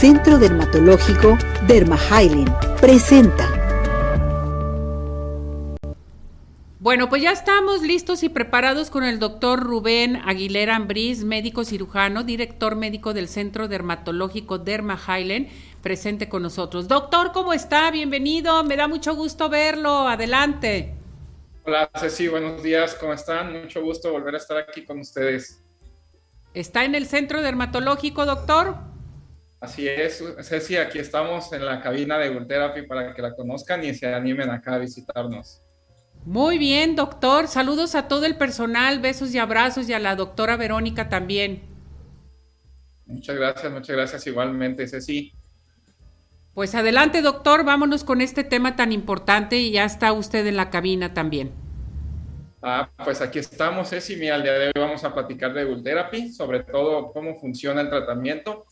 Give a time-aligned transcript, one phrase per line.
[0.00, 1.98] Centro Dermatológico Derma
[2.80, 3.46] presenta.
[6.78, 12.22] Bueno, pues ya estamos listos y preparados con el doctor Rubén Aguilera Ambriz, médico cirujano,
[12.22, 14.98] director médico del Centro Dermatológico Derma
[15.82, 16.88] presente con nosotros.
[16.88, 17.90] Doctor, ¿cómo está?
[17.90, 20.08] Bienvenido, me da mucho gusto verlo.
[20.08, 20.94] Adelante.
[21.66, 23.52] Hola, Ceci, buenos días, ¿cómo están?
[23.52, 25.62] Mucho gusto volver a estar aquí con ustedes.
[26.54, 28.89] ¿Está en el centro dermatológico, doctor?
[29.60, 33.94] Así es, Ceci, aquí estamos en la cabina de Therapy para que la conozcan y
[33.94, 35.60] se animen acá a visitarnos.
[36.24, 37.46] Muy bien, doctor.
[37.46, 41.62] Saludos a todo el personal, besos y abrazos y a la doctora Verónica también.
[43.04, 45.32] Muchas gracias, muchas gracias igualmente, Ceci.
[46.54, 50.70] Pues adelante, doctor, vámonos con este tema tan importante y ya está usted en la
[50.70, 51.52] cabina también.
[52.62, 54.16] Ah, pues aquí estamos, Ceci.
[54.16, 57.90] Mira, el día de hoy vamos a platicar de Therapy, sobre todo cómo funciona el
[57.90, 58.64] tratamiento.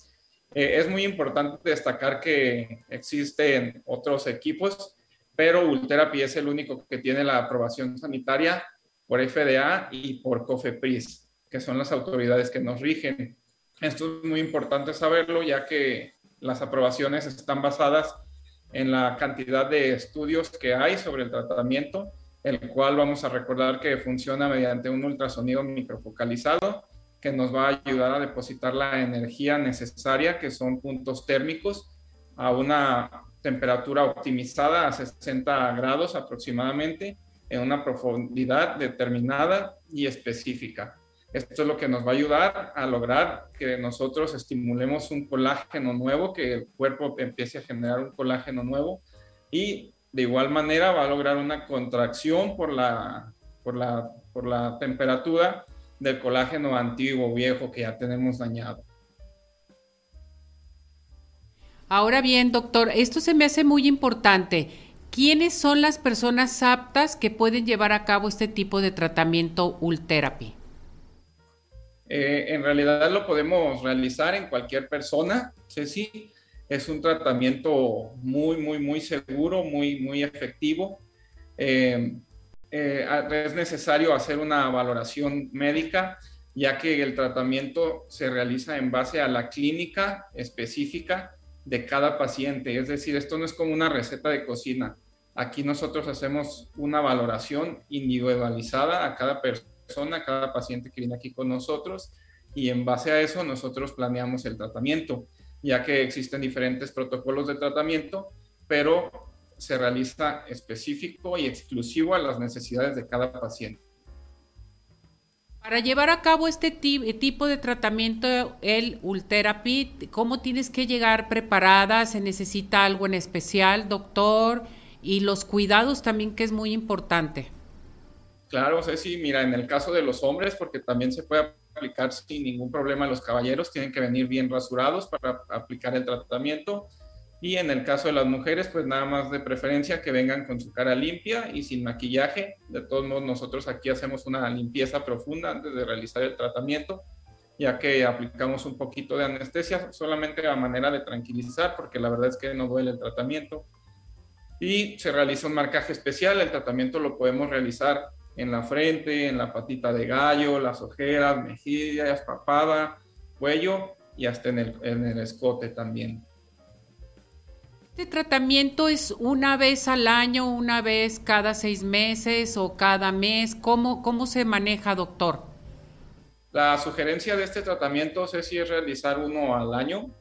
[0.54, 4.96] Eh, es muy importante destacar que existen otros equipos,
[5.36, 8.64] pero Ultherapy es el único que tiene la aprobación sanitaria
[9.06, 13.36] por FDA y por COFEPRIS, que son las autoridades que nos rigen.
[13.80, 18.14] Esto es muy importante saberlo, ya que las aprobaciones están basadas
[18.72, 23.80] en la cantidad de estudios que hay sobre el tratamiento el cual vamos a recordar
[23.80, 26.87] que funciona mediante un ultrasonido microfocalizado
[27.20, 31.88] que nos va a ayudar a depositar la energía necesaria, que son puntos térmicos,
[32.36, 33.10] a una
[33.42, 37.16] temperatura optimizada a 60 grados aproximadamente,
[37.50, 40.96] en una profundidad determinada y específica.
[41.32, 45.92] Esto es lo que nos va a ayudar a lograr que nosotros estimulemos un colágeno
[45.92, 49.02] nuevo, que el cuerpo empiece a generar un colágeno nuevo
[49.50, 54.78] y de igual manera va a lograr una contracción por la, por la, por la
[54.78, 55.66] temperatura
[55.98, 58.82] del colágeno antiguo, viejo, que ya tenemos dañado.
[61.88, 64.68] Ahora bien, doctor, esto se me hace muy importante.
[65.10, 70.54] ¿Quiénes son las personas aptas que pueden llevar a cabo este tipo de tratamiento Ultherapy?
[72.10, 76.30] Eh, en realidad lo podemos realizar en cualquier persona, sí
[76.68, 80.98] es un tratamiento muy, muy, muy seguro, muy, muy efectivo.
[81.56, 82.14] Eh,
[82.70, 86.18] eh, es necesario hacer una valoración médica,
[86.54, 92.76] ya que el tratamiento se realiza en base a la clínica específica de cada paciente.
[92.76, 94.96] Es decir, esto no es como una receta de cocina.
[95.34, 101.32] Aquí nosotros hacemos una valoración individualizada a cada persona, a cada paciente que viene aquí
[101.32, 102.12] con nosotros,
[102.54, 105.26] y en base a eso nosotros planeamos el tratamiento
[105.62, 108.28] ya que existen diferentes protocolos de tratamiento,
[108.66, 109.10] pero
[109.58, 113.82] se realiza específico y exclusivo a las necesidades de cada paciente.
[115.60, 122.06] Para llevar a cabo este tipo de tratamiento, el Ultherapy, ¿cómo tienes que llegar preparada?
[122.06, 124.62] ¿Se necesita algo en especial, doctor?
[125.02, 127.48] Y los cuidados también, que es muy importante.
[128.48, 132.44] Claro, Ceci, mira, en el caso de los hombres, porque también se puede aplicar sin
[132.44, 136.88] ningún problema los caballeros, tienen que venir bien rasurados para aplicar el tratamiento.
[137.40, 140.60] Y en el caso de las mujeres, pues nada más de preferencia que vengan con
[140.60, 142.56] su cara limpia y sin maquillaje.
[142.68, 147.02] De todos modos, nosotros aquí hacemos una limpieza profunda antes de realizar el tratamiento,
[147.56, 152.28] ya que aplicamos un poquito de anestesia solamente a manera de tranquilizar, porque la verdad
[152.28, 153.64] es que no duele el tratamiento.
[154.60, 156.40] Y se realiza un marcaje especial.
[156.40, 161.44] El tratamiento lo podemos realizar en la frente, en la patita de gallo, las ojeras,
[161.44, 162.98] mejillas, papada,
[163.38, 166.24] cuello y hasta en el, en el escote también.
[167.98, 173.56] ¿Este tratamiento es una vez al año, una vez cada seis meses o cada mes?
[173.56, 175.42] ¿Cómo, cómo se maneja, doctor?
[176.52, 180.14] La sugerencia de este tratamiento, si es realizar uno al año.